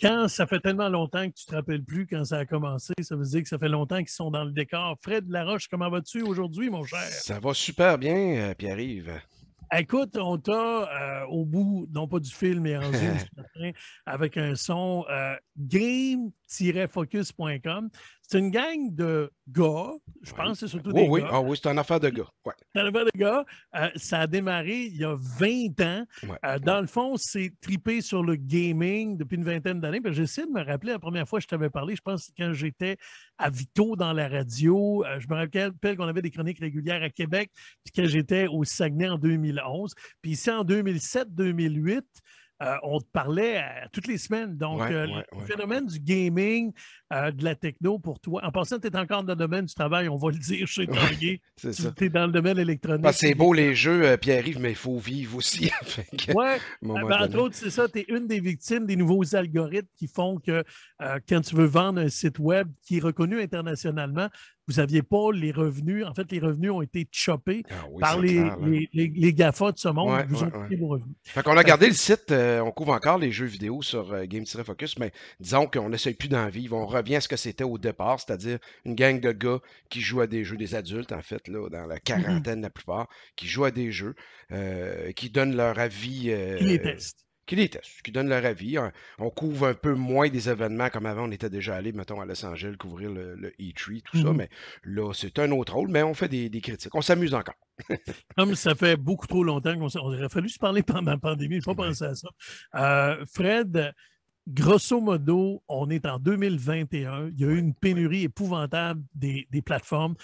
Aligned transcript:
quand 0.00 0.28
ça 0.28 0.46
fait 0.46 0.60
tellement 0.60 0.88
longtemps 0.88 1.28
que 1.28 1.34
tu 1.34 1.44
ne 1.46 1.50
te 1.50 1.56
rappelles 1.56 1.84
plus 1.84 2.06
quand 2.06 2.24
ça 2.24 2.38
a 2.38 2.46
commencé, 2.46 2.94
ça 3.02 3.16
veut 3.16 3.24
dire 3.24 3.42
que 3.42 3.48
ça 3.48 3.58
fait 3.58 3.68
longtemps 3.68 3.98
qu'ils 3.98 4.08
sont 4.08 4.30
dans 4.30 4.44
le 4.44 4.52
décor. 4.52 4.96
Fred 5.02 5.28
Laroche, 5.28 5.68
comment 5.68 5.90
vas-tu 5.90 6.22
aujourd'hui, 6.22 6.70
mon 6.70 6.84
cher? 6.84 7.00
Ça 7.00 7.38
va 7.38 7.52
super 7.54 7.98
bien, 7.98 8.16
euh, 8.16 8.54
Pierre-Yves. 8.54 9.20
Écoute, 9.72 10.16
on 10.16 10.36
t'a 10.36 11.22
euh, 11.22 11.26
au 11.28 11.44
bout, 11.44 11.86
non 11.94 12.08
pas 12.08 12.18
du 12.18 12.30
film, 12.30 12.62
mais 12.62 12.76
en 12.76 12.92
zoom 12.92 13.18
ce 13.18 13.26
matin, 13.36 13.70
avec 14.04 14.36
un 14.36 14.56
son 14.56 15.04
euh, 15.08 15.36
game-focus.com. 15.56 17.88
C'est 18.30 18.38
une 18.38 18.52
gang 18.52 18.94
de 18.94 19.28
gars, 19.48 19.90
je 20.22 20.32
pense 20.32 20.52
que 20.52 20.54
c'est 20.54 20.68
surtout 20.68 20.92
des 20.92 21.08
oui. 21.08 21.20
gars. 21.20 21.30
Ah 21.32 21.40
oui, 21.40 21.58
c'est 21.60 21.68
une 21.68 21.80
affaire 21.80 21.98
de 21.98 22.10
gars. 22.10 22.28
Ouais. 22.44 22.52
C'est 22.72 22.80
une 22.80 22.86
affaire 22.86 23.04
de 23.04 23.18
gars. 23.18 23.44
Euh, 23.74 23.88
ça 23.96 24.20
a 24.20 24.26
démarré 24.28 24.82
il 24.82 24.98
y 24.98 25.04
a 25.04 25.16
20 25.18 25.80
ans. 25.80 26.04
Ouais. 26.22 26.38
Euh, 26.46 26.60
dans 26.60 26.80
le 26.80 26.86
fond, 26.86 27.16
c'est 27.16 27.52
tripé 27.60 28.00
sur 28.00 28.22
le 28.22 28.36
gaming 28.36 29.16
depuis 29.16 29.34
une 29.34 29.42
vingtaine 29.42 29.80
d'années. 29.80 29.98
J'essaie 30.12 30.46
de 30.46 30.52
me 30.52 30.62
rappeler 30.62 30.92
la 30.92 31.00
première 31.00 31.26
fois 31.26 31.40
que 31.40 31.42
je 31.42 31.48
t'avais 31.48 31.70
parlé, 31.70 31.96
je 31.96 32.02
pense 32.02 32.28
que 32.28 32.32
quand 32.38 32.52
j'étais 32.52 32.98
à 33.36 33.50
Vito 33.50 33.96
dans 33.96 34.12
la 34.12 34.28
radio. 34.28 35.04
Euh, 35.06 35.18
je 35.18 35.26
me 35.26 35.34
rappelle 35.34 35.96
qu'on 35.96 36.06
avait 36.06 36.22
des 36.22 36.30
chroniques 36.30 36.60
régulières 36.60 37.02
à 37.02 37.10
Québec, 37.10 37.50
puis 37.82 37.92
quand 37.96 38.08
j'étais 38.08 38.46
au 38.46 38.62
Saguenay 38.62 39.08
en 39.08 39.18
2011. 39.18 39.92
Puis 40.22 40.32
ici, 40.32 40.52
en 40.52 40.62
2007-2008, 40.62 42.02
euh, 42.62 42.76
on 42.82 43.00
te 43.00 43.06
parlait 43.12 43.58
à, 43.58 43.88
toutes 43.92 44.06
les 44.06 44.18
semaines. 44.18 44.56
Donc, 44.56 44.80
Ouais, 44.80 44.92
euh, 44.92 45.06
ouais, 45.06 45.24
le 45.32 45.38
ouais. 45.38 45.46
phénomène 45.46 45.86
du 45.86 45.98
gaming, 45.98 46.72
euh, 47.12 47.32
de 47.32 47.42
la 47.42 47.56
techno 47.56 47.98
pour 47.98 48.20
toi. 48.20 48.40
En 48.44 48.52
passant, 48.52 48.78
tu 48.78 48.86
es 48.86 48.96
encore 48.96 49.24
dans 49.24 49.32
le 49.32 49.38
domaine 49.38 49.64
du 49.64 49.74
travail, 49.74 50.08
on 50.08 50.16
va 50.16 50.30
le 50.30 50.38
dire 50.38 50.66
chez 50.68 50.86
Tanguy. 50.86 51.40
C'est 51.56 51.72
ça. 51.72 51.90
Tu 51.90 52.04
es 52.04 52.08
dans 52.08 52.26
le 52.26 52.32
domaine 52.32 52.56
électronique. 52.56 53.04
Que 53.04 53.12
c'est 53.12 53.34
beau 53.34 53.52
les 53.52 53.74
jeux, 53.74 54.04
euh, 54.04 54.16
Pierre-Yves, 54.16 54.60
mais 54.60 54.70
il 54.70 54.76
faut 54.76 54.98
vivre 54.98 55.36
aussi. 55.36 55.70
Moment 56.82 57.08
ben, 57.08 57.24
entre 57.24 57.38
autres, 57.38 57.56
c'est 57.56 57.70
ça, 57.70 57.88
tu 57.88 57.98
es 57.98 58.04
une 58.08 58.28
des 58.28 58.38
victimes 58.38 58.86
des 58.86 58.94
nouveaux 58.94 59.34
algorithmes 59.34 59.88
qui 59.96 60.06
font 60.06 60.38
que 60.38 60.62
euh, 61.02 61.18
quand 61.28 61.40
tu 61.40 61.56
veux 61.56 61.66
vendre 61.66 62.00
un 62.00 62.08
site 62.08 62.38
web 62.38 62.68
qui 62.82 62.98
est 62.98 63.00
reconnu 63.00 63.40
internationalement, 63.42 64.28
vous 64.70 64.80
n'aviez 64.80 65.02
pas 65.02 65.32
les 65.32 65.52
revenus. 65.52 66.04
En 66.06 66.14
fait, 66.14 66.30
les 66.32 66.38
revenus 66.38 66.70
ont 66.70 66.82
été 66.82 67.06
choppés 67.10 67.62
Ah 67.70 67.74
oui, 67.90 68.00
par 68.00 68.20
les, 68.20 68.34
clair, 68.34 68.58
les, 68.60 68.88
les- 68.92 69.08
les 69.14 69.34
GAFA 69.34 69.72
de 69.72 69.78
ce 69.78 69.88
monde. 69.88 70.10
Ouais, 70.10 70.24
vous 70.28 70.42
ont 70.42 70.46
ouais, 70.46 70.52
coupé 70.52 70.76
vos 70.76 70.88
revenus. 70.88 71.14
Fait 71.24 71.42
qu'on 71.42 71.56
a 71.56 71.64
gardé 71.64 71.86
le 71.88 71.92
site, 71.94 72.30
euh, 72.30 72.60
on 72.60 72.70
couvre 72.70 72.92
encore 72.92 73.18
les 73.18 73.32
jeux 73.32 73.46
vidéo 73.46 73.82
sur 73.82 74.12
euh, 74.12 74.24
Game-Focus, 74.26 74.98
mais 74.98 75.12
disons 75.40 75.66
qu'on 75.66 75.88
n'essaye 75.88 76.14
plus 76.14 76.28
d'en 76.28 76.48
vivre. 76.48 76.76
On 76.76 76.86
revient 76.86 77.16
à 77.16 77.20
ce 77.20 77.28
que 77.28 77.36
c'était 77.36 77.64
au 77.64 77.78
départ, 77.78 78.20
c'est-à-dire 78.20 78.58
une 78.84 78.94
gang 78.94 79.20
de 79.20 79.32
gars 79.32 79.60
qui 79.88 80.00
jouent 80.00 80.20
à 80.22 80.26
des 80.26 80.44
jeux, 80.44 80.56
des 80.56 80.74
adultes 80.74 81.12
en 81.12 81.22
fait, 81.22 81.48
là, 81.48 81.68
dans 81.68 81.86
la 81.86 81.98
quarantaine 81.98 82.62
la 82.62 82.70
plupart, 82.70 83.08
qui 83.36 83.46
jouent 83.46 83.64
à 83.64 83.70
des 83.70 83.90
jeux, 83.92 84.14
euh, 84.52 85.12
qui 85.12 85.30
donnent 85.30 85.56
leur 85.56 85.78
avis. 85.78 86.30
euh, 86.30 86.56
Qui 86.58 86.64
les 86.64 86.80
testent. 86.80 87.26
Qui 87.50 87.56
les 87.56 87.68
testent, 87.68 88.00
qui 88.02 88.12
donnent 88.12 88.28
leur 88.28 88.44
avis. 88.44 88.78
On, 89.18 89.28
couvre 89.30 89.66
un 89.66 89.74
peu 89.74 89.94
moins 89.94 90.28
des 90.28 90.48
événements 90.48 90.88
comme 90.88 91.04
avant. 91.04 91.24
On 91.24 91.32
était 91.32 91.50
déjà 91.50 91.74
allé, 91.74 91.90
mettons, 91.90 92.20
à 92.20 92.24
Los 92.24 92.46
Angeles 92.46 92.76
couvrir 92.78 93.10
le, 93.10 93.34
le 93.34 93.50
E3, 93.58 94.02
tout 94.02 94.18
ça. 94.18 94.28
Mhm. 94.30 94.36
Mais 94.36 94.48
là, 94.84 95.12
c'est 95.12 95.36
un 95.40 95.50
autre 95.50 95.74
rôle, 95.74 95.88
mais 95.88 96.04
on 96.04 96.14
fait 96.14 96.28
des, 96.28 96.48
des 96.48 96.60
critiques. 96.60 96.94
On 96.94 97.02
s'amuse 97.02 97.34
encore. 97.34 97.56
Comme 98.36 98.54
ça 98.54 98.76
fait 98.76 98.96
beaucoup 98.96 99.26
trop 99.26 99.42
longtemps 99.42 99.76
qu'on 99.76 99.88
aurait 99.98 100.28
fallu 100.28 100.48
se 100.48 100.60
parler 100.60 100.84
pendant 100.84 101.10
la 101.10 101.18
pandémie, 101.18 101.60
je 101.60 101.68
n'ai 101.68 101.74
pas 101.74 101.82
Ouais. 101.82 101.88
pensé 101.88 102.04
à 102.04 102.14
ça. 102.14 102.28
Euh, 102.76 103.24
Fred, 103.26 103.92
grosso 104.46 105.00
modo, 105.00 105.64
on 105.66 105.90
est 105.90 106.06
en 106.06 106.20
2021. 106.20 107.30
Il 107.30 107.40
y 107.40 107.44
a 107.44 107.48
eu 107.48 107.58
une 107.58 107.74
pénurie 107.74 108.22
épouvantable 108.22 109.02
des, 109.12 109.48
des 109.50 109.60
plateformes. 109.60 110.14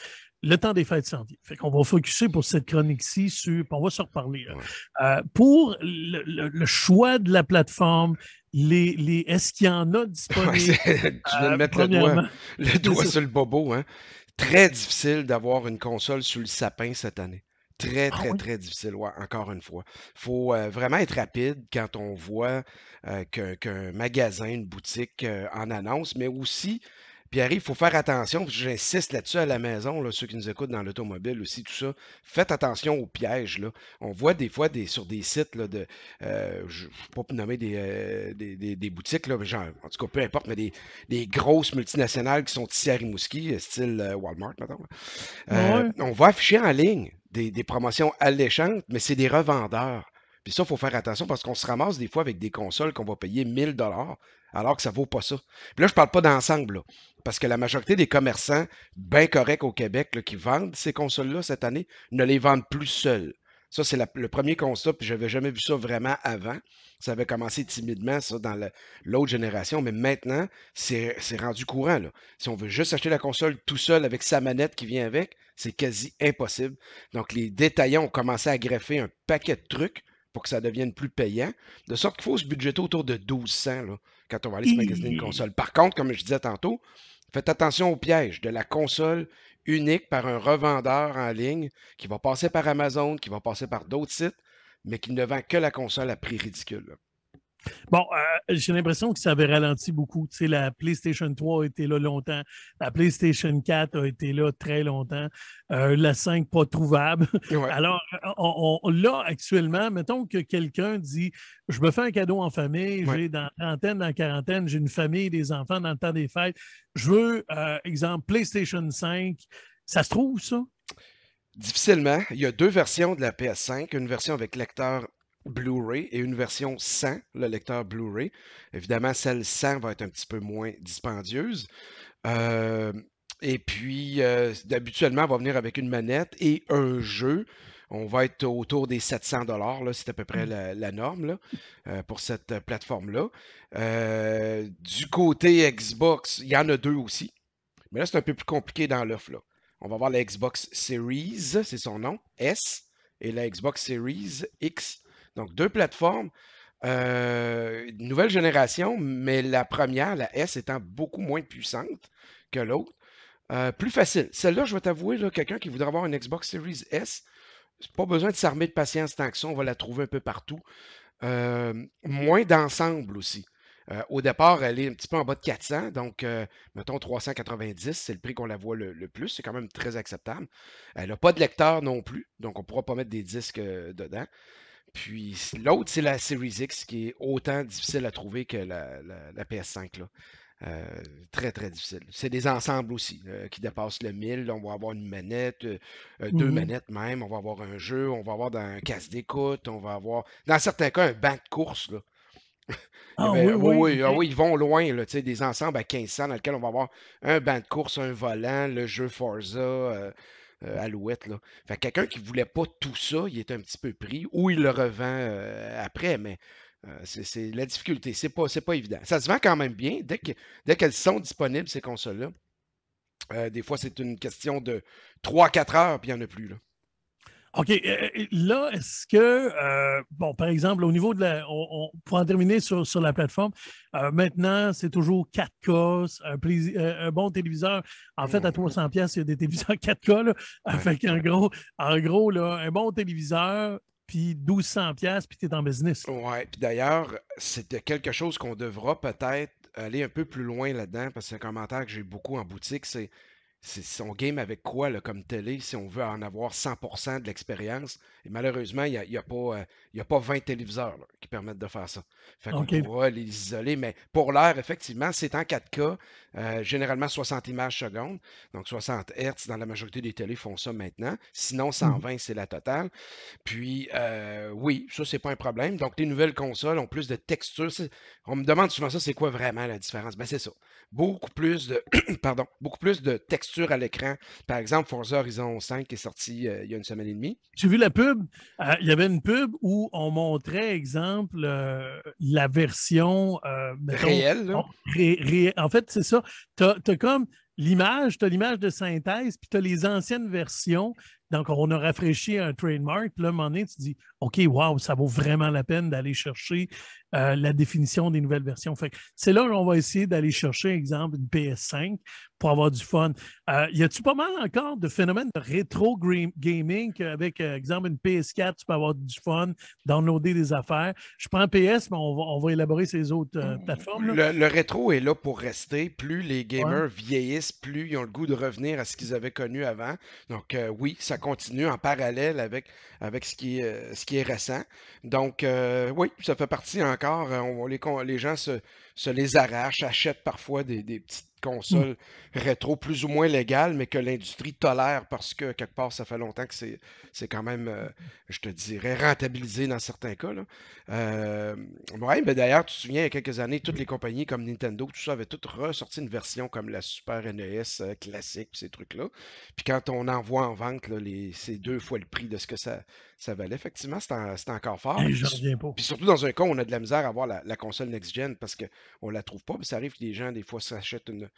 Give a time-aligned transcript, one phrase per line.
[0.48, 1.36] Le temps des fêtes s'en vient.
[1.42, 3.64] Fait qu'on va focuser pour cette chronique-ci sur.
[3.70, 4.46] On va se reparler.
[4.48, 4.62] Ouais.
[5.02, 8.16] Euh, pour le, le- le choix de la plateforme,
[8.52, 10.58] les, les, est-ce qu'il y en a Ouais, disponibles?
[10.60, 12.22] c'est- tu viens de Euh, mettre le doigt,
[12.58, 13.72] le doigt sur le bobo.
[13.72, 13.84] Hein?
[14.36, 17.42] Très difficile d'avoir une console sous le sapin cette année.
[17.78, 18.38] Très, Ah très, oui?
[18.38, 19.82] très difficile, ouais, encore une fois.
[20.14, 22.62] Il faut euh, vraiment être rapide quand on voit
[23.06, 26.80] euh, qu'un magasin, une boutique euh, en annonce, mais aussi,
[27.30, 30.70] Pierre, il faut faire attention, j'insiste là-dessus à la maison, là, ceux qui nous écoutent
[30.70, 31.94] dans l'automobile aussi, tout ça.
[32.22, 33.58] Faites attention aux pièges.
[33.58, 33.70] Là.
[34.00, 35.86] On voit des fois des, sur des sites là, de.
[36.22, 39.66] euh, je ne vais pas nommer des, euh, des, des- des boutiques, là, mais genre,
[39.82, 40.56] en tout cas, peu importe, mais
[41.08, 44.80] des, grosses multinationales qui sont ici à Rimouski, euh, style euh, Walmart, maintenant.
[45.50, 45.90] Ouais.
[45.98, 50.04] On va afficher en ligne des, des promotions alléchantes, mais c'est des revendeurs.
[50.46, 52.92] Puis ça, il faut faire attention parce qu'on se ramasse des fois avec des consoles
[52.92, 54.16] qu'on va payer 1000 dollars
[54.52, 55.34] alors que ça vaut pas ça.
[55.74, 56.82] Puis là, je parle pas d'ensemble,
[57.24, 58.64] parce que la majorité des commerçants
[58.94, 63.34] bien corrects au Québec qui vendent ces consoles-là cette année ne les vendent plus seuls.
[63.70, 66.58] Ça, c'est le premier constat, puis je n'avais jamais vu ça vraiment avant.
[67.00, 68.70] Ça avait commencé timidement, ça, dans
[69.04, 72.02] l'autre génération, mais maintenant, c'est rendu courant.
[72.38, 75.36] Si on veut juste acheter la console tout seul avec sa manette qui vient avec,
[75.56, 76.76] c'est quasi impossible.
[77.14, 80.04] Donc, les détaillants ont commencé à greffer un paquet de trucs
[80.36, 81.50] pour que ça devienne plus payant,
[81.88, 83.96] de sorte qu'il faut se budgéter autour de 1200 là,
[84.28, 85.50] quand on va aller se magasiner une console.
[85.50, 86.78] Par contre, comme je disais tantôt,
[87.32, 89.30] faites attention au piège de la console
[89.64, 93.86] unique par un revendeur en ligne qui va passer par Amazon, qui va passer par
[93.86, 94.36] d'autres sites,
[94.84, 96.84] mais qui ne vend que la console à prix ridicule.
[96.86, 96.96] là.
[97.90, 100.26] Bon, euh, j'ai l'impression que ça avait ralenti beaucoup.
[100.30, 102.42] Tu sais, la PlayStation 3 a été là longtemps.
[102.80, 105.28] La PlayStation 4 a été là très longtemps.
[105.72, 107.26] Euh, la 5 pas trouvable.
[107.50, 107.70] Ouais.
[107.70, 108.00] Alors,
[108.36, 111.32] on, on- là, actuellement, mettons que quelqu'un dit
[111.68, 113.16] Je me fais un cadeau en famille, Ouais.
[113.18, 116.12] j'ai dans la trentaine, dans la quarantaine, j'ai une famille, des enfants dans le temps
[116.12, 116.56] des fêtes.
[116.94, 119.36] Je veux, euh, exemple, PlayStation 5.
[119.84, 120.62] Ça se trouve, ça?
[121.56, 122.20] Difficilement.
[122.30, 125.08] Il y a deux versions de la PS5, une version avec lecteur
[125.48, 128.32] Blu-ray et une version sans le lecteur Blu-ray.
[128.72, 131.68] Évidemment, celle sans va être un petit peu moins dispendieuse.
[132.26, 132.92] Euh,
[133.42, 137.46] et puis, euh, habituellement, elle va venir avec une manette et un jeu.
[137.90, 140.50] On va être autour des 700 dollars, c'est à peu près Mm.
[140.50, 141.38] la, la norme là,
[141.86, 143.28] euh, pour cette plateforme-là.
[144.80, 147.32] Du côté Xbox, il y en a deux aussi.
[147.92, 149.30] Mais là, c'est un peu plus compliqué dans l'offre.
[149.80, 152.84] On va voir la Xbox Series, c'est son nom, S,
[153.20, 155.02] et la Xbox Series X.
[155.36, 156.30] Donc, deux plateformes,
[156.84, 162.10] euh, nouvelle génération, mais la première, la S, étant beaucoup moins puissante
[162.50, 162.92] que l'autre.
[163.52, 164.28] Euh, plus facile.
[164.32, 167.24] Celle-là, je vais t'avouer, quelqu'un qui voudrait avoir une Xbox Series S,
[167.96, 170.20] pas besoin de s'armer de patience tant que ça, on va la trouver un peu
[170.20, 170.60] partout.
[171.22, 171.74] Euh,
[172.04, 173.46] moins d'ensemble aussi.
[174.08, 176.26] Au départ, elle est un petit peu en bas de 400, donc
[176.74, 179.96] mettons 390, c'est le prix qu'on la voit le, le plus, c'est quand même très
[179.96, 180.48] acceptable.
[180.96, 183.60] Elle n'a pas de lecteur non plus, donc on ne pourra pas mettre des disques
[183.60, 184.26] dedans.
[184.96, 189.98] Puis l'autre, c'est la Series X qui est autant difficile à trouver que la, PS5.
[189.98, 190.08] Là.
[190.66, 190.86] Euh,
[191.32, 192.00] très, très difficile.
[192.08, 194.50] C'est des ensembles aussi qui dépassent le 1000.
[194.50, 195.66] On va avoir une manette,
[196.18, 197.22] deux mmh manettes même.
[197.22, 200.58] On va avoir un jeu, on va avoir un casse d'écoute, on va avoir, dans
[200.58, 201.90] certains cas, un banc de course.
[201.90, 201.98] Là.
[203.18, 206.54] Ah, oui, oui, ah oui, ils vont loin, là, des ensembles à 1500 dans lesquels
[206.54, 206.90] on va avoir
[207.22, 210.12] un banc de course, un volant, le jeu Forza,
[210.64, 211.26] euh, euh, Alouette.
[211.26, 211.40] Là.
[211.76, 214.60] Quelqu'un qui ne voulait pas tout ça, il est un petit peu pris, ou il
[214.60, 216.38] le revend euh, après, mais
[217.04, 218.12] c'est la difficulté.
[218.12, 219.00] C'est pas, pas évident.
[219.02, 220.36] Ça se vend quand même bien dès qu'elles
[220.66, 223.50] dès sont disponibles, ces consoles-là.
[223.50, 224.82] des fois, c'est une question de
[225.24, 226.48] 3-4 heures, puis il n'y en a plus.
[226.48, 226.56] Là.
[227.56, 227.70] OK.
[227.70, 231.44] Euh, euh, là, est-ce que, euh, bon, par exemple, au niveau de la.
[231.48, 233.52] On, pour en terminer sur, la plateforme,
[234.12, 237.82] maintenant, c'est toujours 4K, un, bon téléviseur.
[238.16, 239.08] En fait, à 300$, mmh.
[239.14, 240.22] il y a des téléviseurs 4K.
[240.22, 245.54] Là, fait qu'en gros, en gros là, un bon téléviseur, puis 1200$, puis tu es
[245.54, 246.04] en business.
[246.08, 251.10] Oui, puis d'ailleurs, c'est quelque chose qu'on devra peut-être aller un peu plus loin là-dedans,
[251.12, 253.10] parce que c'est un commentaire que j'ai beaucoup en boutique, c'est
[253.60, 257.26] c'est son game avec quoi là, comme télé si on veut en avoir 100% de
[257.26, 257.98] l'expérience?
[258.24, 261.58] Et malheureusement, il n'y a, y a, pas, euh, a pas 20 téléviseurs qui permettent
[261.58, 262.04] de faire ça.
[262.38, 265.96] Fait qu'on pourra les isoler, mais pour l'heure, effectivement, c'est en 4K,
[266.36, 268.18] euh, généralement 60 images secondes,
[268.52, 271.16] donc 60 Hz dans la majorité des télés font ça maintenant.
[271.32, 272.90] Sinon, 120, mmh c'est la totale.
[273.44, 275.76] Puis, euh, oui, ça, c'est pas un problème.
[275.76, 277.70] Donc, les nouvelles consoles ont plus de textures.
[278.26, 280.16] On me demande souvent ça, c'est quoi vraiment la différence?
[280.16, 280.50] Ben, c'est ça.
[280.92, 281.82] Beaucoup plus de,
[282.22, 284.16] pardon, beaucoup plus de textures à l'écran.
[284.46, 287.38] Par exemple, Forza Horizon 5 est sorti euh, il y a une semaine et demie.
[287.54, 288.24] J'ai vu la pub.
[288.80, 293.40] Il y avait une pub où on montrait, exemple, la version
[293.88, 294.54] réelle.
[295.56, 296.22] en fait, c'est ça.
[296.56, 297.26] Tu as, comme
[297.56, 300.94] l'image, tu as l'image de synthèse, puis tu as les anciennes versions.
[301.30, 303.10] Donc, on a rafraîchi un trademark.
[303.14, 305.90] Puis là, à un moment donné, tu dis OK, wow, ça vaut vraiment la peine
[305.90, 306.68] d'aller chercher
[307.12, 308.74] la définition des nouvelles versions.
[309.14, 311.96] c'est là qu'on va essayer d'aller chercher, exemple, une PS5
[312.38, 313.12] pour avoir du fun.
[313.50, 315.98] Euh, y a-tu pas mal encore de phénomènes de rétro
[316.36, 319.52] gaming qu'avec, euh, exemple, une PS4, tu peux avoir du fun,
[319.86, 320.94] downloader des affaires?
[321.18, 324.14] Je prends PS, mais on va, élaborer ces autres euh, plateformes.
[324.14, 325.90] Le, rétro est là pour rester.
[325.90, 329.30] Plus les gamers vieillissent, plus ils ont le goût de revenir à ce qu'ils avaient
[329.30, 329.94] connu avant.
[330.30, 332.66] Donc, oui, ça continue en parallèle avec,
[333.00, 333.62] avec ce, qui
[334.06, 334.62] qui est récent.
[335.04, 335.44] Donc,
[335.96, 337.30] oui, ça fait partie encore.
[337.30, 338.60] On, les, les gens se,
[339.10, 342.38] les arrachent, achètent parfois des petites console mmh.
[342.38, 346.18] rétro plus ou moins légale, mais que l'industrie tolère parce que quelque part, ça fait
[346.18, 346.78] longtemps que c'est,
[347.12, 347.88] c'est quand même, euh,
[348.28, 350.32] je te dirais, rentabilisé dans certains cas.
[350.32, 350.44] Là.
[350.90, 351.56] Euh,
[352.00, 354.44] ouais, mais d'ailleurs, tu te souviens, il y a quelques années, toutes les compagnies comme
[354.44, 358.68] Nintendo, tout ça, avaient toutes ressorti une version comme la Super NES euh, classique, ces
[358.68, 359.08] trucs-là.
[359.56, 362.46] Puis quand on envoie en vente, là, les, c'est deux fois le prix de ce
[362.46, 362.82] que ça,
[363.18, 363.54] ça valait.
[363.54, 365.00] Effectivement, c'est, encore fort.
[365.74, 367.88] Puis surtout dans un cas où on a de la misère à avoir la, console
[367.88, 369.54] next-gen parce qu'on la trouve pas.
[369.54, 371.28] Puis ça arrive que les gens, des fois, s'achètent une,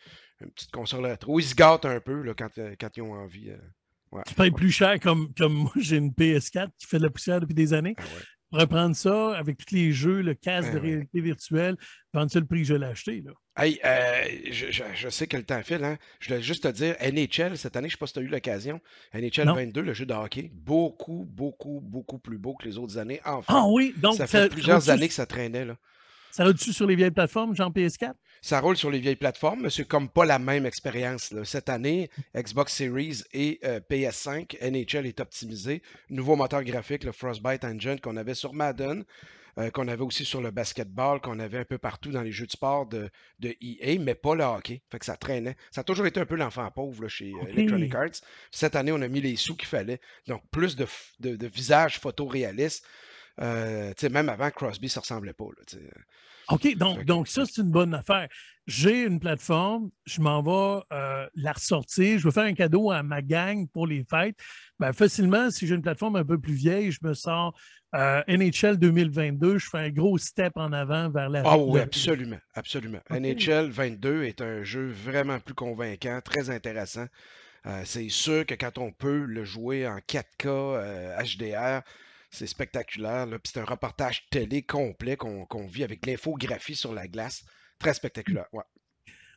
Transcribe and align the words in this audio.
une 0.41 0.51
petite 0.51 0.71
console 0.71 1.07
rétro. 1.07 1.39
Ils 1.41 1.45
se 1.45 1.55
gâtent 1.55 1.85
un 1.85 2.01
peu 2.01 2.23
là, 2.23 2.35
quand, 2.35 2.57
euh, 2.59 2.75
quand, 2.79 2.97
ils 2.97 3.03
ont 3.03 3.13
envie. 3.13 3.51
Euh, 3.51 4.23
tu 4.27 4.35
payes 4.35 4.51
plus 4.51 4.71
cher 4.71 4.99
comme, 5.01 5.33
comme 5.35 5.53
moi, 5.53 5.73
j'ai 5.77 5.97
une 5.97 6.11
PS4 6.11 6.71
qui 6.79 6.87
fait 6.87 6.99
de 6.99 7.05
la 7.05 7.11
poussière 7.11 7.41
depuis 7.41 7.55
des 7.55 7.73
années. 7.73 7.95
Ah 7.99 8.05
Reprendre 8.51 8.97
ça 8.97 9.37
avec 9.37 9.59
tous 9.59 9.75
les 9.75 9.93
jeux, 9.93 10.23
le 10.23 10.33
casque 10.33 10.73
de 10.73 10.79
réalité 10.79 11.21
virtuelle, 11.21 11.77
vendre 12.15 12.31
ça 12.31 12.41
le 12.41 12.47
prix 12.47 12.61
que 12.61 12.69
je 12.69 12.75
l'ai 12.75 12.87
acheté. 12.87 13.21
Là. 13.21 13.33
Hey, 13.59 13.79
euh, 13.85 14.25
je, 14.51 15.09
sais 15.11 15.27
que 15.27 15.37
le 15.37 15.43
temps 15.43 15.63
file. 15.63 15.85
Hein? 15.85 15.99
Je 16.19 16.29
voulais 16.29 16.43
juste 16.43 16.63
te 16.63 16.69
dire, 16.69 16.97
NHL, 17.03 17.59
cette 17.59 17.77
année, 17.77 17.89
je 17.89 17.95
ne 17.95 17.97
sais 17.97 18.01
pas 18.01 18.07
si 18.07 18.15
tu 18.15 18.21
as 18.21 18.23
eu 18.23 18.29
l'occasion. 18.29 18.81
NHL 19.13 19.49
22, 19.49 19.83
le 19.83 19.93
jeu 19.93 20.07
de 20.07 20.15
hockey, 20.15 20.51
beaucoup, 20.55 21.27
beaucoup, 21.29 21.81
beaucoup 21.83 22.19
plus 22.19 22.39
beau 22.39 22.55
que 22.55 22.67
les 22.67 22.79
autres 22.79 22.97
années. 22.97 23.21
Enfin, 23.27 23.55
ah 23.55 23.67
oui, 23.69 23.93
donc 23.99 24.15
ça 24.15 24.27
fait 24.27 24.49
plusieurs 24.49 24.89
années 24.89 25.09
que 25.09 25.15
ça 25.15 25.27
traînait. 25.27 25.67
Là. 25.67 25.77
Ça 26.31 26.45
roule-tu 26.45 26.73
sur 26.73 26.87
les 26.87 26.95
vieilles 26.95 27.11
plateformes, 27.11 27.55
genre 27.55 27.71
PS4? 27.71 28.13
Ça 28.41 28.61
roule 28.61 28.77
sur 28.77 28.91
les 28.91 29.01
vieilles 29.01 29.17
plateformes, 29.17 29.63
mais 29.63 29.71
c'est 29.71 29.87
comme 29.87 30.09
pas 30.09 30.25
la 30.25 30.39
même 30.39 30.65
expérience. 30.67 31.35
Cette 31.45 31.69
année, 31.69 32.09
Xbox 32.37 32.73
Series 32.75 33.23
et 33.33 33.59
euh, 33.65 33.81
PS5, 33.91 34.57
NHL 34.63 35.07
est 35.07 35.21
optimisé. 35.21 35.83
Nouveau 36.11 36.37
moteur 36.37 36.63
graphique, 36.63 37.05
le 37.05 37.13
Frostbite 37.13 37.65
Engine 37.65 37.99
qu'on 38.01 38.17
avait 38.17 38.35
sur 38.35 38.53
Madden, 38.55 39.05
euh, 39.59 39.71
qu'on 39.71 39.89
avait 39.89 40.03
aussi 40.03 40.25
sur 40.25 40.41
le 40.41 40.53
basketball, 40.53 41.21
qu'on 41.21 41.41
avait 41.41 41.59
un 41.59 41.65
peu 41.65 41.79
partout 41.79 42.13
dans 42.13 42.23
les 42.23 42.31
jeux 42.31 42.47
de 42.47 42.53
sport 42.53 42.87
de, 42.87 43.11
de 43.41 43.57
EA, 43.61 43.99
mais 43.99 44.15
pas 44.15 44.37
le 44.37 44.45
hockey. 44.45 44.83
Fait 44.89 45.01
que 45.01 45.05
ça 45.05 45.17
traînait. 45.17 45.57
Ça 45.73 45.81
a 45.81 45.85
toujours 45.85 46.07
été 46.07 46.21
un 46.21 46.27
peu 46.27 46.37
l'enfant 46.37 46.71
pauvre 46.71 47.09
chez 47.09 47.33
euh, 47.33 47.49
Electronic 47.49 47.93
Arts. 47.95 48.21
Cette 48.53 48.77
année, 48.77 48.93
on 48.93 49.03
a 49.03 49.09
mis 49.09 49.21
les 49.21 49.35
sous 49.35 49.57
qu'il 49.57 49.67
fallait. 49.67 50.01
Donc, 50.29 50.43
plus 50.53 50.77
de, 50.77 50.87
de, 51.19 51.47
visages 51.49 51.99
photoréalistes. 51.99 52.85
Euh, 53.41 53.93
même 54.11 54.29
avant, 54.29 54.51
Crosby, 54.51 54.89
ça 54.89 55.01
ressemblait 55.01 55.33
pas. 55.33 55.45
Là, 55.45 55.81
OK, 56.51 56.77
donc, 56.77 57.05
donc 57.05 57.29
ça, 57.29 57.45
c'est 57.45 57.61
une 57.61 57.71
bonne 57.71 57.95
affaire. 57.95 58.29
J'ai 58.67 59.03
une 59.05 59.21
plateforme, 59.21 59.91
je 60.07 60.21
m'en 60.21 60.43
vais 60.43 60.83
euh, 60.93 61.27
la 61.35 61.53
ressortir, 61.53 62.19
je 62.19 62.25
veux 62.25 62.31
faire 62.31 62.45
un 62.45 62.55
cadeau 62.55 62.91
à 62.91 63.03
ma 63.03 63.23
gang 63.23 63.67
pour 63.69 63.87
les 63.87 64.05
fêtes. 64.09 64.37
Ben, 64.79 64.93
facilement, 64.93 65.51
si 65.51 65.67
j'ai 65.67 65.75
une 65.75 65.83
plateforme 65.83 66.17
un 66.17 66.25
peu 66.25 66.39
plus 66.39 66.55
vieille, 66.55 66.91
je 66.91 67.01
me 67.03 67.15
sors 67.15 67.59
euh, 67.95 68.23
NHL 68.29 68.79
2022, 68.79 69.59
je 69.59 69.69
fais 69.69 69.79
un 69.79 69.91
gros 69.91 70.19
step 70.19 70.53
en 70.57 70.73
avant 70.73 71.11
vers 71.11 71.29
la. 71.29 71.43
Ah 71.45 71.59
oui, 71.59 71.81
absolument, 71.81 72.39
absolument. 72.55 73.01
NHL 73.11 73.71
22 73.71 74.25
est 74.25 74.41
un 74.41 74.63
jeu 74.63 74.89
vraiment 74.89 75.41
plus 75.41 75.55
convaincant, 75.55 76.21
très 76.23 76.51
intéressant. 76.51 77.07
Euh, 77.67 77.83
c'est 77.85 78.09
sûr 78.09 78.47
que 78.47 78.55
quand 78.55 78.79
on 78.79 78.93
peut 78.93 79.25
le 79.25 79.45
jouer 79.45 79.87
en 79.87 79.99
4K 79.99 81.25
HDR, 81.25 81.83
c'est 82.31 82.47
spectaculaire. 82.47 83.27
C'est 83.45 83.61
un 83.61 83.65
reportage 83.65 84.27
télé 84.31 84.63
complet 84.63 85.17
qu'on 85.17 85.67
vit 85.67 85.85
avec 85.85 86.07
l'infographie 86.07 86.77
sur 86.77 86.93
la 86.93 87.09
glace. 87.09 87.45
Très 87.79 87.95
spectaculaire. 87.95 88.47
Ouais. 88.53 88.65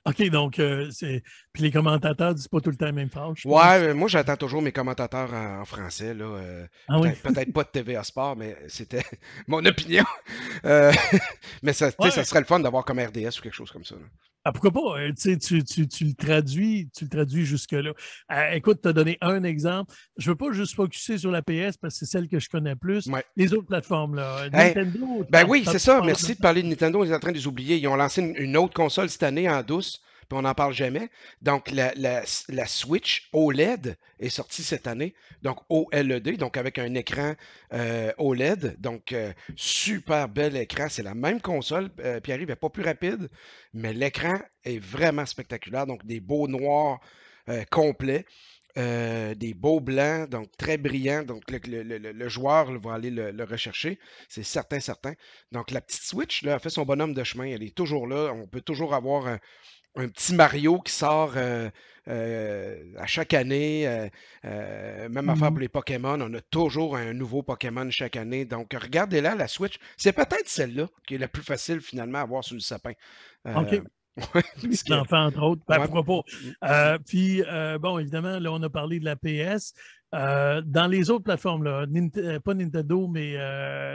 OK, 0.06 0.30
donc, 0.30 0.58
euh, 0.58 0.90
c'est. 0.90 1.22
Puis 1.54 1.62
les 1.62 1.72
commentateurs 1.72 2.34
disent 2.34 2.48
pas 2.48 2.60
tout 2.60 2.72
le 2.72 2.76
temps 2.76 2.88
la 2.88 2.92
même 2.92 3.12
phrase. 3.12 3.36
Ouais, 3.46 3.94
moi, 3.94 4.08
j'attends 4.08 4.36
toujours 4.36 4.62
mes 4.62 4.72
commentateurs 4.72 5.32
en, 5.32 5.64
français. 5.64 6.16
Là, 6.16 6.26
euh, 6.26 6.68
ah 6.88 7.00
peut-être, 7.00 7.54
pas 7.54 7.64
de 7.64 7.70
TVA 7.70 8.04
Sport, 8.04 8.36
mais 8.36 8.58
c'était 8.68 9.04
mon 9.48 9.64
opinion. 9.64 10.06
Euh, 10.66 10.92
mais 11.62 11.74
ça, 11.74 11.92
ça 11.92 12.24
serait 12.24 12.40
le 12.40 12.46
fun 12.46 12.60
d'avoir 12.60 12.84
comme 12.84 13.00
RDS 13.00 13.38
ou 13.38 13.42
quelque 13.44 13.54
chose 13.54 13.72
comme 13.72 13.86
ça. 13.86 13.96
Ah, 14.44 14.52
pourquoi 14.52 14.72
pas? 14.72 15.00
Euh, 15.00 15.12
tu, 15.14 15.38
tu, 15.38 15.88
tu, 15.88 16.06
le 16.06 16.14
traduis, 16.14 16.90
tu 16.96 17.04
le 17.04 17.10
traduis 17.10 17.46
jusque-là. 17.46 17.92
Euh, 18.32 18.52
écoute, 18.54 18.80
tu 18.82 18.90
as 18.90 18.94
donné 18.94 19.18
un 19.22 19.44
exemple. 19.44 19.94
Je 20.18 20.30
ne 20.30 20.32
veux 20.32 20.38
pas 20.38 20.52
juste 20.52 20.76
focuser 20.76 21.20
sur 21.20 21.30
la 21.30 21.42
PS 21.44 21.78
parce 21.78 21.94
que 21.94 22.00
c'est 22.00 22.06
celle 22.06 22.28
que 22.28 22.40
je 22.40 22.50
connais 22.50 22.76
plus. 22.76 23.08
Les 23.36 23.54
autres 23.54 23.68
plateformes, 23.68 24.16
là. 24.16 24.50
Nintendo. 24.50 25.26
Ben 25.30 25.46
oui, 25.48 25.64
c'est 25.66 25.80
ça. 25.80 26.02
Merci 26.04 26.36
de 26.36 26.40
parler 26.40 26.64
de 26.64 26.68
Nintendo. 26.68 27.02
On 27.02 27.04
est 27.04 27.14
en 27.14 27.20
train 27.20 27.32
de 27.32 27.38
les 27.38 27.48
oublier. 27.48 27.78
Ils 27.78 27.88
ont 27.88 27.96
lancé 27.96 28.22
une 28.22 28.58
autre 28.58 28.74
console 28.74 29.10
cette 29.10 29.24
année 29.24 29.50
en 29.50 29.62
douce 29.62 30.02
on 30.32 30.42
n'en 30.44 30.54
parle 30.54 30.74
jamais. 30.74 31.10
Donc, 31.42 31.72
la, 31.72 32.26
Switch 32.68 33.30
OLED 33.34 33.98
est 34.20 34.30
sortie 34.30 34.64
cette 34.64 34.88
année, 34.88 35.14
donc 35.42 35.60
OLED, 35.70 36.38
donc 36.38 36.58
avec 36.58 36.78
un 36.80 36.94
écran 36.94 37.36
euh, 37.74 38.12
OLED, 38.18 38.80
donc 38.80 39.12
euh, 39.12 39.34
super 39.56 40.30
bel 40.30 40.56
écran. 40.56 40.88
C'est 40.90 41.04
la 41.04 41.16
même 41.16 41.42
console, 41.42 41.90
euh, 42.00 42.20
Pierre-Yves 42.20 42.50
n'est 42.50 42.56
pas 42.56 42.70
plus 42.70 42.84
rapide, 42.84 43.30
mais 43.74 43.94
l'écran 43.94 44.40
est 44.64 44.80
vraiment 44.80 45.26
spectaculaire, 45.26 45.86
donc 45.88 46.06
des 46.06 46.20
beaux 46.20 46.48
noirs 46.48 47.00
complets. 47.70 48.26
des 48.76 49.54
beaux 49.54 49.82
blancs, 49.82 50.30
donc 50.30 50.56
très 50.56 50.78
brillants. 50.78 51.24
Donc, 51.24 51.44
le, 51.50 52.30
joueur 52.30 52.80
va 52.80 52.94
aller 52.94 53.10
le, 53.10 53.44
rechercher. 53.44 54.00
C'est 54.30 54.44
certain, 54.44 54.80
certain. 54.80 55.14
Donc, 55.52 55.72
la 55.72 55.82
petite 55.82 56.04
Switch 56.04 56.44
là, 56.44 56.56
a 56.56 56.60
fait 56.60 56.70
son 56.70 56.86
bonhomme 56.86 57.14
de 57.14 57.24
chemin. 57.24 57.46
Elle 57.46 57.64
est 57.64 57.76
toujours 57.76 58.08
là. 58.08 58.32
On 58.34 58.48
peut 58.48 58.62
toujours 58.62 58.94
avoir 58.94 59.38
un 59.96 60.08
petit 60.08 60.34
Mario 60.34 60.80
qui 60.80 60.94
sort 60.94 61.34
euh, 61.36 61.70
euh, 62.08 62.78
à 62.98 63.06
chaque 63.06 63.34
année. 63.34 63.88
Euh, 64.46 65.10
même 65.10 65.30
affaire 65.30 65.52
mmh 65.52 65.54
pour 65.54 65.60
les 65.60 65.70
Pokémon. 65.70 66.20
On 66.22 66.34
a 66.34 66.42
toujours 66.42 66.96
un 66.96 67.14
nouveau 67.14 67.44
Pokémon 67.44 67.90
chaque 67.92 68.16
année. 68.16 68.46
Donc, 68.46 68.74
regardez-là, 68.74 69.36
la 69.36 69.48
Switch. 69.48 69.78
C'est 69.98 70.14
peut-être 70.14 70.48
celle-là 70.48 70.88
qui 71.08 71.16
est 71.16 71.18
la 71.18 71.28
plus 71.28 71.44
facile 71.44 71.82
finalement 71.82 72.20
à 72.20 72.22
avoir 72.22 72.44
sur 72.44 72.56
le 72.56 72.62
sapin. 72.62 72.94
OK. 73.46 73.82
L'enfant, 74.90 75.26
entre 75.26 75.42
autres. 75.42 75.62
Ben, 75.68 75.88
pourquoi 75.88 76.04
pas? 76.04 76.96
Mmh. 76.96 76.98
puis, 77.06 77.44
bon, 77.80 78.00
évidemment, 78.00 78.40
là, 78.40 78.52
on 78.52 78.62
a 78.64 78.70
parlé 78.70 79.00
de 79.00 79.06
la 79.06 79.16
PS. 79.16 79.74
dans 80.12 80.88
les 80.90 81.10
autres 81.10 81.24
plateformes, 81.24 81.64
là, 81.64 81.86
pas 82.44 82.54
Nintendo, 82.54 83.08
mais 83.08 83.36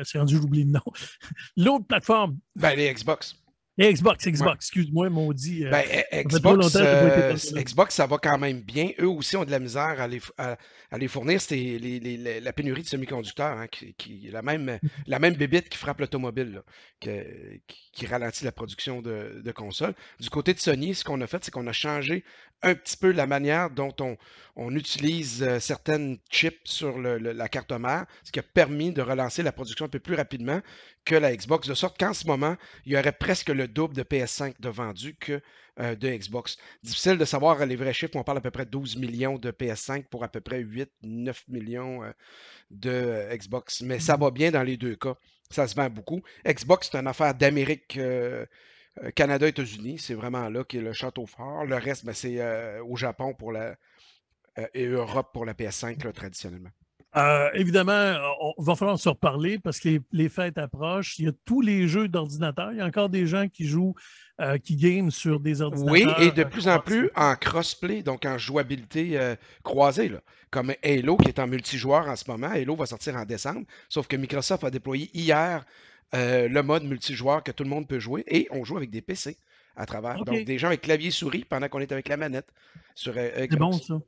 c'est 0.04 0.18
rendu, 0.18 0.36
j'oublie 0.36 0.64
le 0.64 0.72
nom. 0.72 0.92
L'autre 1.56 1.86
plateforme. 1.86 2.38
Ben, 2.54 2.74
les 2.74 2.92
Xbox. 2.92 3.36
Xbox, 3.78 4.26
Xbox, 4.26 4.54
excuse-moi, 4.56 5.10
maudit. 5.10 5.66
Euh, 5.66 5.70
ben, 5.70 5.84
Xbox, 6.24 6.76
euh, 6.76 7.34
Xbox, 7.34 7.94
ça 7.94 8.06
va 8.06 8.16
quand 8.16 8.38
même 8.38 8.60
bien. 8.60 8.90
Eux 8.98 9.08
aussi 9.08 9.36
ont 9.36 9.44
de 9.44 9.50
la 9.50 9.58
misère 9.58 10.00
à 10.00 10.08
les, 10.08 10.20
à, 10.38 10.56
les 10.96 11.08
fournir. 11.08 11.40
C'est 11.42 11.56
les, 11.56 12.40
la 12.40 12.52
pénurie 12.54 12.82
de 12.82 12.88
semi-conducteurs, 12.88 13.58
hein, 13.58 13.66
qui, 13.68 14.30
la 14.32 14.40
même, 14.40 14.78
la 15.06 15.18
même 15.18 15.34
bébite 15.34 15.68
qui 15.68 15.76
frappe 15.76 16.00
l'automobile, 16.00 16.62
qui, 17.00 18.06
ralentit 18.06 18.44
la 18.44 18.52
production 18.52 19.02
de, 19.02 19.42
de, 19.44 19.52
consoles. 19.52 19.94
Du 20.20 20.30
côté 20.30 20.54
de 20.54 20.58
Sony, 20.58 20.94
ce 20.94 21.04
qu'on 21.04 21.20
a 21.20 21.26
fait, 21.26 21.44
c'est 21.44 21.50
qu'on 21.50 21.66
a 21.66 21.72
changé 21.72 22.24
un 22.62 22.74
petit 22.74 22.96
peu 22.96 23.12
la 23.12 23.26
manière 23.26 23.70
dont 23.70 23.94
on, 24.00 24.16
on 24.56 24.74
utilise 24.74 25.42
euh, 25.42 25.60
certaines 25.60 26.18
chips 26.30 26.58
sur 26.64 26.98
la 26.98 27.48
carte 27.48 27.72
mère, 27.72 28.06
ce 28.24 28.32
qui 28.32 28.38
a 28.38 28.42
permis 28.42 28.92
de 28.92 29.02
relancer 29.02 29.42
la 29.42 29.52
production 29.52 29.84
un 29.84 29.90
peu 29.90 29.98
plus 29.98 30.14
rapidement 30.14 30.62
que 31.06 31.14
la 31.14 31.34
Xbox, 31.34 31.66
de 31.68 31.74
sorte 31.74 31.98
qu'en 31.98 32.12
ce 32.12 32.26
moment, 32.26 32.56
il 32.84 32.92
y 32.92 32.98
aurait 32.98 33.12
presque 33.12 33.48
le 33.48 33.68
double 33.68 33.94
de 33.94 34.02
PS5 34.02 34.60
de 34.60 34.68
vendus 34.68 35.16
que 35.16 35.40
euh, 35.80 35.94
de 35.94 36.08
Xbox. 36.08 36.58
Difficile 36.82 37.16
de 37.16 37.24
savoir 37.24 37.64
les 37.64 37.76
vrais 37.76 37.94
chiffres, 37.94 38.16
on 38.16 38.24
parle 38.24 38.38
à 38.38 38.42
peu 38.42 38.50
près 38.50 38.66
12 38.66 38.96
millions 38.96 39.38
de 39.38 39.50
PS5 39.50 40.04
pour 40.10 40.24
à 40.24 40.28
peu 40.28 40.40
près 40.40 40.62
8-9 40.62 40.88
millions 41.48 42.04
euh, 42.04 42.10
de 42.70 43.28
Xbox, 43.34 43.80
mais 43.80 44.00
ça 44.00 44.16
va 44.16 44.30
bien 44.30 44.50
dans 44.50 44.62
les 44.62 44.76
deux 44.76 44.96
cas. 44.96 45.14
Ça 45.50 45.66
se 45.66 45.74
vend 45.74 45.88
beaucoup. 45.88 46.22
Xbox, 46.44 46.90
c'est 46.90 46.98
une 46.98 47.06
affaire 47.06 47.34
d'Amérique 47.34 47.98
euh, 49.02 49.10
Canada, 49.10 49.46
États-Unis, 49.46 49.98
c'est 49.98 50.14
vraiment 50.14 50.48
là 50.48 50.64
qui 50.64 50.78
est 50.78 50.80
le 50.80 50.92
château 50.92 51.26
fort. 51.26 51.64
Le 51.64 51.76
reste, 51.76 52.04
ben, 52.04 52.12
c'est 52.12 52.40
euh, 52.40 52.82
au 52.84 52.96
Japon 52.96 53.34
pour 53.34 53.52
la, 53.52 53.76
euh, 54.58 54.66
et 54.74 54.86
Europe 54.86 55.30
pour 55.32 55.44
la 55.44 55.54
PS5 55.54 56.12
traditionnellement. 56.12 56.70
Évidemment, 57.54 58.14
on 58.56 58.62
va 58.62 58.74
falloir 58.74 58.98
se 58.98 59.08
reparler 59.08 59.58
parce 59.58 59.80
que 59.80 60.00
les, 60.12 60.28
fêtes 60.28 60.58
approchent. 60.58 61.18
Il 61.18 61.24
y 61.26 61.28
a 61.28 61.32
tous 61.44 61.60
les 61.60 61.88
jeux 61.88 62.08
d'ordinateur. 62.08 62.72
Il 62.72 62.78
y 62.78 62.80
a 62.80 62.86
encore 62.86 63.08
des 63.08 63.26
gens 63.26 63.48
qui 63.48 63.66
jouent, 63.66 63.94
qui 64.62 64.76
game 64.76 65.10
sur 65.10 65.40
des 65.40 65.62
ordinateurs. 65.62 65.92
Oui, 66.18 66.24
et 66.24 66.30
de 66.30 66.44
plus 66.44 66.68
en 66.68 66.78
plus 66.78 67.10
en 67.16 67.34
crossplay, 67.34 68.02
donc 68.02 68.26
en 68.26 68.38
jouabilité 68.38 69.18
croisée, 69.62 70.12
comme 70.50 70.72
Halo 70.82 71.16
qui 71.16 71.28
est 71.28 71.38
en 71.38 71.46
multijoueur 71.46 72.08
en 72.08 72.16
ce 72.16 72.30
moment. 72.30 72.48
Halo 72.48 72.76
va 72.76 72.86
sortir 72.86 73.16
en 73.16 73.24
décembre, 73.24 73.66
sauf 73.88 74.06
que 74.06 74.16
Microsoft 74.16 74.64
a 74.64 74.70
déployé 74.70 75.10
hier 75.14 75.64
euh, 76.14 76.48
le 76.48 76.62
mode 76.62 76.84
multijoueur 76.84 77.42
que 77.42 77.50
tout 77.50 77.64
le 77.64 77.68
monde 77.68 77.88
peut 77.88 77.98
jouer 77.98 78.24
et 78.28 78.46
on 78.50 78.64
joue 78.64 78.76
avec 78.76 78.90
des 78.90 79.02
PC 79.02 79.36
à 79.74 79.86
travers. 79.86 80.24
Donc, 80.24 80.44
des 80.44 80.58
gens 80.58 80.68
avec 80.68 80.82
clavier 80.82 81.10
souris 81.10 81.44
pendant 81.44 81.68
qu'on 81.68 81.80
est 81.80 81.90
avec 81.90 82.08
la 82.08 82.16
manette 82.16 82.48
sur 82.94 83.14
euh, 83.16 83.30
C'est 83.34 83.56
bon, 83.56 83.72
ça. 83.72 84.00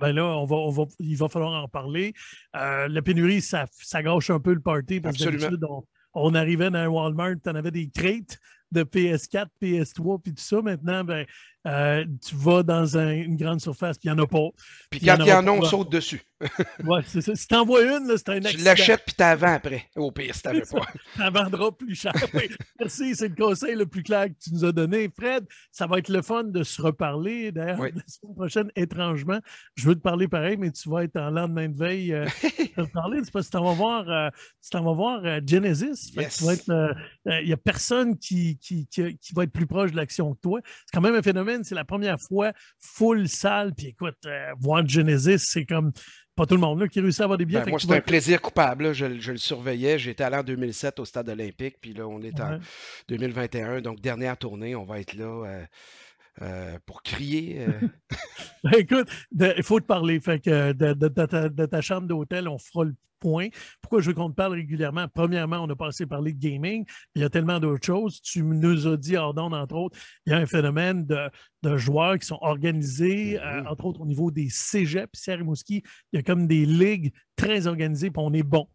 Ben 0.00 0.12
là, 0.12 0.24
on 0.24 0.44
va, 0.44 0.56
on 0.56 0.70
va, 0.70 0.84
il 0.98 1.16
va 1.16 1.28
falloir 1.28 1.62
en 1.62 1.68
parler. 1.68 2.14
Euh, 2.56 2.88
la 2.88 3.02
pénurie, 3.02 3.40
ça, 3.40 3.66
ça 3.70 4.02
gâche 4.02 4.30
un 4.30 4.40
peu 4.40 4.52
le 4.52 4.60
party 4.60 5.00
parce 5.00 5.16
que 5.16 5.24
d'habitude, 5.24 5.64
on, 5.68 5.84
on, 6.14 6.34
arrivait 6.34 6.70
dans 6.70 6.78
un 6.78 6.88
Walmart, 6.88 7.34
tu 7.42 7.50
en 7.50 7.54
avais 7.54 7.70
des 7.70 7.88
crêtes 7.88 8.38
de 8.72 8.82
PS4, 8.82 9.46
PS3, 9.62 10.20
puis 10.22 10.34
tout 10.34 10.42
ça. 10.42 10.60
Maintenant, 10.62 11.04
ben, 11.04 11.24
euh, 11.66 12.04
tu 12.24 12.36
vas 12.36 12.62
dans 12.62 12.96
une 12.96 13.36
grande 13.36 13.60
surface, 13.60 13.98
puis 13.98 14.08
il 14.08 14.12
n'y 14.12 14.20
en 14.20 14.22
a 14.22 14.26
pas. 14.26 14.48
Puis 14.90 15.00
quand 15.00 15.16
il 15.18 15.26
y 15.26 15.32
en 15.32 15.46
a, 15.46 15.50
on 15.50 15.62
saute 15.62 15.90
dessus. 15.90 16.22
oui, 16.84 17.00
c'est 17.06 17.22
ça. 17.22 17.34
Si 17.34 17.48
tu 17.48 17.54
envoies 17.54 17.82
une, 17.82 18.14
c'est 18.16 18.28
un 18.28 18.36
accident. 18.36 18.58
Tu 18.58 18.64
l'achètes, 18.64 19.02
puis 19.04 19.14
tu 19.16 19.24
vends 19.24 19.54
après. 19.54 19.86
Au 19.96 20.12
pire, 20.12 20.34
si 20.34 20.42
tu 20.42 20.48
n'avais 20.48 20.60
pas. 20.60 20.86
tu 21.16 21.32
vendras 21.32 21.72
plus 21.72 21.94
cher. 21.94 22.12
Merci, 22.78 23.16
c'est 23.16 23.28
le 23.28 23.34
conseil 23.34 23.74
le 23.74 23.86
plus 23.86 24.02
clair 24.02 24.26
que 24.26 24.34
tu 24.40 24.52
nous 24.52 24.64
as 24.64 24.72
donné. 24.72 25.08
Fred, 25.18 25.46
ça 25.72 25.86
va 25.86 25.98
être 25.98 26.08
le 26.10 26.22
fun 26.22 26.44
de 26.44 26.62
se 26.62 26.80
reparler. 26.80 27.52
D'ailleurs, 27.52 27.80
la 27.80 28.02
semaine 28.06 28.34
prochaine, 28.36 28.70
étrangement, 28.76 29.40
je 29.74 29.88
veux 29.88 29.94
te 29.94 30.00
parler 30.00 30.28
pareil, 30.28 30.56
mais 30.58 30.70
tu 30.70 30.88
vas 30.90 31.04
être 31.04 31.16
en 31.16 31.30
lendemain 31.30 31.68
de 31.68 31.76
veille. 31.76 32.12
Euh, 32.12 32.26
te 32.76 32.92
parler, 32.92 33.20
c'est 33.24 33.32
parce 33.32 33.48
que 33.48 33.56
tu 33.56 33.64
vas 33.64 33.72
voir, 33.72 34.08
euh, 34.08 34.28
tu 34.70 34.76
vas 34.78 34.92
voir 34.92 35.24
euh, 35.24 35.40
Genesis. 35.44 36.12
Il 36.14 37.46
n'y 37.46 37.52
a 37.52 37.56
personne 37.56 38.16
qui, 38.18 38.55
qui, 38.60 38.86
qui, 38.86 39.16
qui 39.18 39.34
va 39.34 39.44
être 39.44 39.52
plus 39.52 39.66
proche 39.66 39.92
de 39.92 39.96
l'action 39.96 40.34
que 40.34 40.40
toi. 40.40 40.60
C'est 40.64 40.94
quand 40.94 41.00
même 41.00 41.14
un 41.14 41.22
phénomène 41.22 41.64
c'est 41.64 41.74
la 41.74 41.84
première 41.84 42.20
fois 42.20 42.52
full 42.78 43.28
salle. 43.28 43.74
Puis 43.74 43.88
écoute, 43.88 44.16
euh, 44.26 44.52
voir 44.58 44.86
Genesis, 44.86 45.38
c'est 45.38 45.64
comme 45.64 45.92
pas 46.34 46.46
tout 46.46 46.54
le 46.54 46.60
monde 46.60 46.86
qui 46.88 47.00
réussit 47.00 47.20
à 47.20 47.24
avoir 47.24 47.38
des 47.38 47.46
billets. 47.46 47.62
Ben, 47.62 47.70
moi, 47.70 47.78
c'est 47.80 47.92
un 47.92 48.00
plaisir 48.00 48.42
coupable. 48.42 48.92
Je, 48.92 49.06
le 49.06 49.36
surveillais. 49.38 49.98
J'étais 49.98 50.24
allé 50.24 50.36
en 50.36 50.42
2007 50.42 51.00
au 51.00 51.04
stade 51.04 51.28
olympique. 51.28 51.76
Puis 51.80 51.94
là, 51.94 52.06
on 52.06 52.20
est 52.20 52.38
en 52.40 52.58
2021. 53.08 53.80
Donc, 53.80 54.00
dernière 54.00 54.36
tournée. 54.36 54.76
On 54.76 54.84
va 54.84 55.00
être 55.00 55.14
là. 55.14 55.24
Euh, 55.24 55.64
euh, 56.42 56.78
pour 56.84 57.02
crier. 57.02 57.64
Ben, 58.64 58.72
écoute, 58.78 59.08
il 59.32 59.62
faut 59.62 59.78
te 59.78 59.86
parler. 59.86 60.18
Fait 60.18 60.40
que 60.40 60.72
de, 60.72 61.66
ta, 61.66 61.80
chambre 61.80 62.08
d'hôtel, 62.08 62.48
on 62.48 62.58
fera 62.58 62.84
le 62.84 62.94
Pourquoi 63.80 64.00
je 64.00 64.08
veux 64.08 64.14
qu'on 64.14 64.30
te 64.30 64.34
parle 64.34 64.54
régulièrement? 64.54 65.06
Premièrement, 65.12 65.58
on 65.58 65.70
a 65.70 65.76
passé 65.76 66.06
parler 66.06 66.32
de 66.32 66.38
gaming. 66.38 66.84
Il 67.14 67.22
y 67.22 67.24
a 67.24 67.28
tellement 67.28 67.58
d'autres 67.58 67.84
choses. 67.84 68.20
Tu 68.22 68.42
nous 68.42 68.86
as 68.86 68.96
dit, 68.96 69.16
Ardon, 69.16 69.52
entre 69.52 69.74
autres, 69.74 69.98
il 70.26 70.32
y 70.32 70.32
a 70.34 70.38
un 70.38 70.46
phénomène 70.46 71.06
de, 71.06 71.30
joueurs 71.76 72.16
qui 72.16 72.26
sont 72.26 72.38
organisés, 72.42 73.40
euh, 73.40 73.42
mm-hmm. 73.42 73.68
entre 73.68 73.86
autres 73.86 74.00
au 74.00 74.06
niveau 74.06 74.30
des 74.30 74.48
cégeps, 74.48 75.18
Serre 75.18 75.40
il 75.68 75.82
y 76.12 76.16
a 76.16 76.22
comme 76.22 76.46
des 76.46 76.64
ligues 76.64 77.12
très 77.34 77.66
organisées, 77.66 78.10
puis 78.10 78.22
on 78.24 78.32
est 78.32 78.44
bon. 78.44 78.68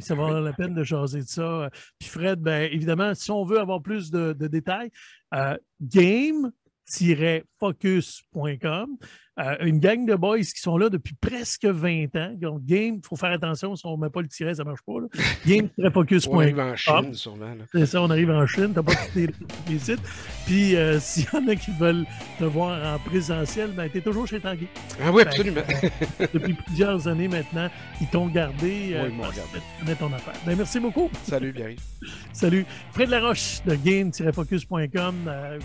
Ça 0.00 0.14
va 0.14 0.40
la 0.40 0.52
peine 0.52 0.74
de 0.74 0.84
jaser 0.84 1.20
de 1.20 1.28
ça. 1.28 1.70
Puis 1.98 2.08
Fred, 2.08 2.40
ben, 2.40 2.68
évidemment, 2.72 3.14
si 3.14 3.30
on 3.30 3.44
veut 3.44 3.58
avoir 3.58 3.82
plus 3.82 4.10
de, 4.10 4.32
détails, 4.32 4.90
euh, 5.34 5.56
game 5.80 6.52
focus.com. 7.58 8.96
Euh, 9.38 9.54
une 9.60 9.78
gang 9.78 10.04
de 10.04 10.16
boys 10.16 10.40
qui 10.40 10.60
sont 10.60 10.76
là 10.76 10.88
depuis 10.88 11.14
presque 11.14 11.64
20 11.64 12.16
ans. 12.16 12.34
Game, 12.60 12.96
il 12.96 13.00
faut 13.04 13.14
faire 13.14 13.30
attention, 13.30 13.76
si 13.76 13.86
on 13.86 13.96
ne 13.96 14.02
met 14.02 14.10
pas 14.10 14.20
le 14.20 14.26
tiret, 14.26 14.54
ça 14.54 14.64
ne 14.64 14.68
marche 14.68 14.80
pas. 14.84 14.94
Game-focus.com. 15.46 16.36
On 16.36 16.40
arrive 16.40 16.58
en 16.58 16.74
Chine, 16.74 17.14
sûrement. 17.14 17.54
C'est 17.72 17.86
ça, 17.86 18.02
on 18.02 18.10
arrive 18.10 18.30
en 18.30 18.46
Chine, 18.48 18.70
tu 18.72 18.74
n'as 18.74 18.82
pas 18.82 18.94
quitté 18.96 19.32
les 19.68 19.78
sites. 19.78 20.02
Puis, 20.44 20.74
euh, 20.74 20.98
s'il 21.00 21.24
y 21.32 21.36
en 21.36 21.46
a 21.46 21.54
qui 21.54 21.70
veulent 21.70 22.04
te 22.40 22.44
voir 22.44 22.96
en 22.96 22.98
présentiel, 22.98 23.70
ben, 23.70 23.88
tu 23.88 23.98
es 23.98 24.00
toujours 24.00 24.26
chez 24.26 24.40
Tanguy. 24.40 24.66
Ah 25.00 25.12
oui, 25.12 25.22
absolument. 25.22 25.62
depuis 26.34 26.54
plusieurs 26.54 27.06
années 27.06 27.28
maintenant, 27.28 27.70
ils 28.00 28.08
t'ont 28.08 28.26
gardé. 28.26 28.94
Euh, 28.94 29.04
oui, 29.04 29.10
ils 29.10 29.16
m'ont 29.16 29.22
gardé. 29.22 29.94
ton 29.96 30.12
affaire. 30.12 30.34
Ben, 30.46 30.56
merci 30.56 30.80
beaucoup. 30.80 31.10
Salut, 31.22 31.52
Pierre. 31.52 31.76
Salut. 32.32 32.66
Fred 32.90 33.10
Laroche 33.10 33.62
de 33.64 33.76
game-focus.com. 33.76 35.14
Euh, 35.28 35.58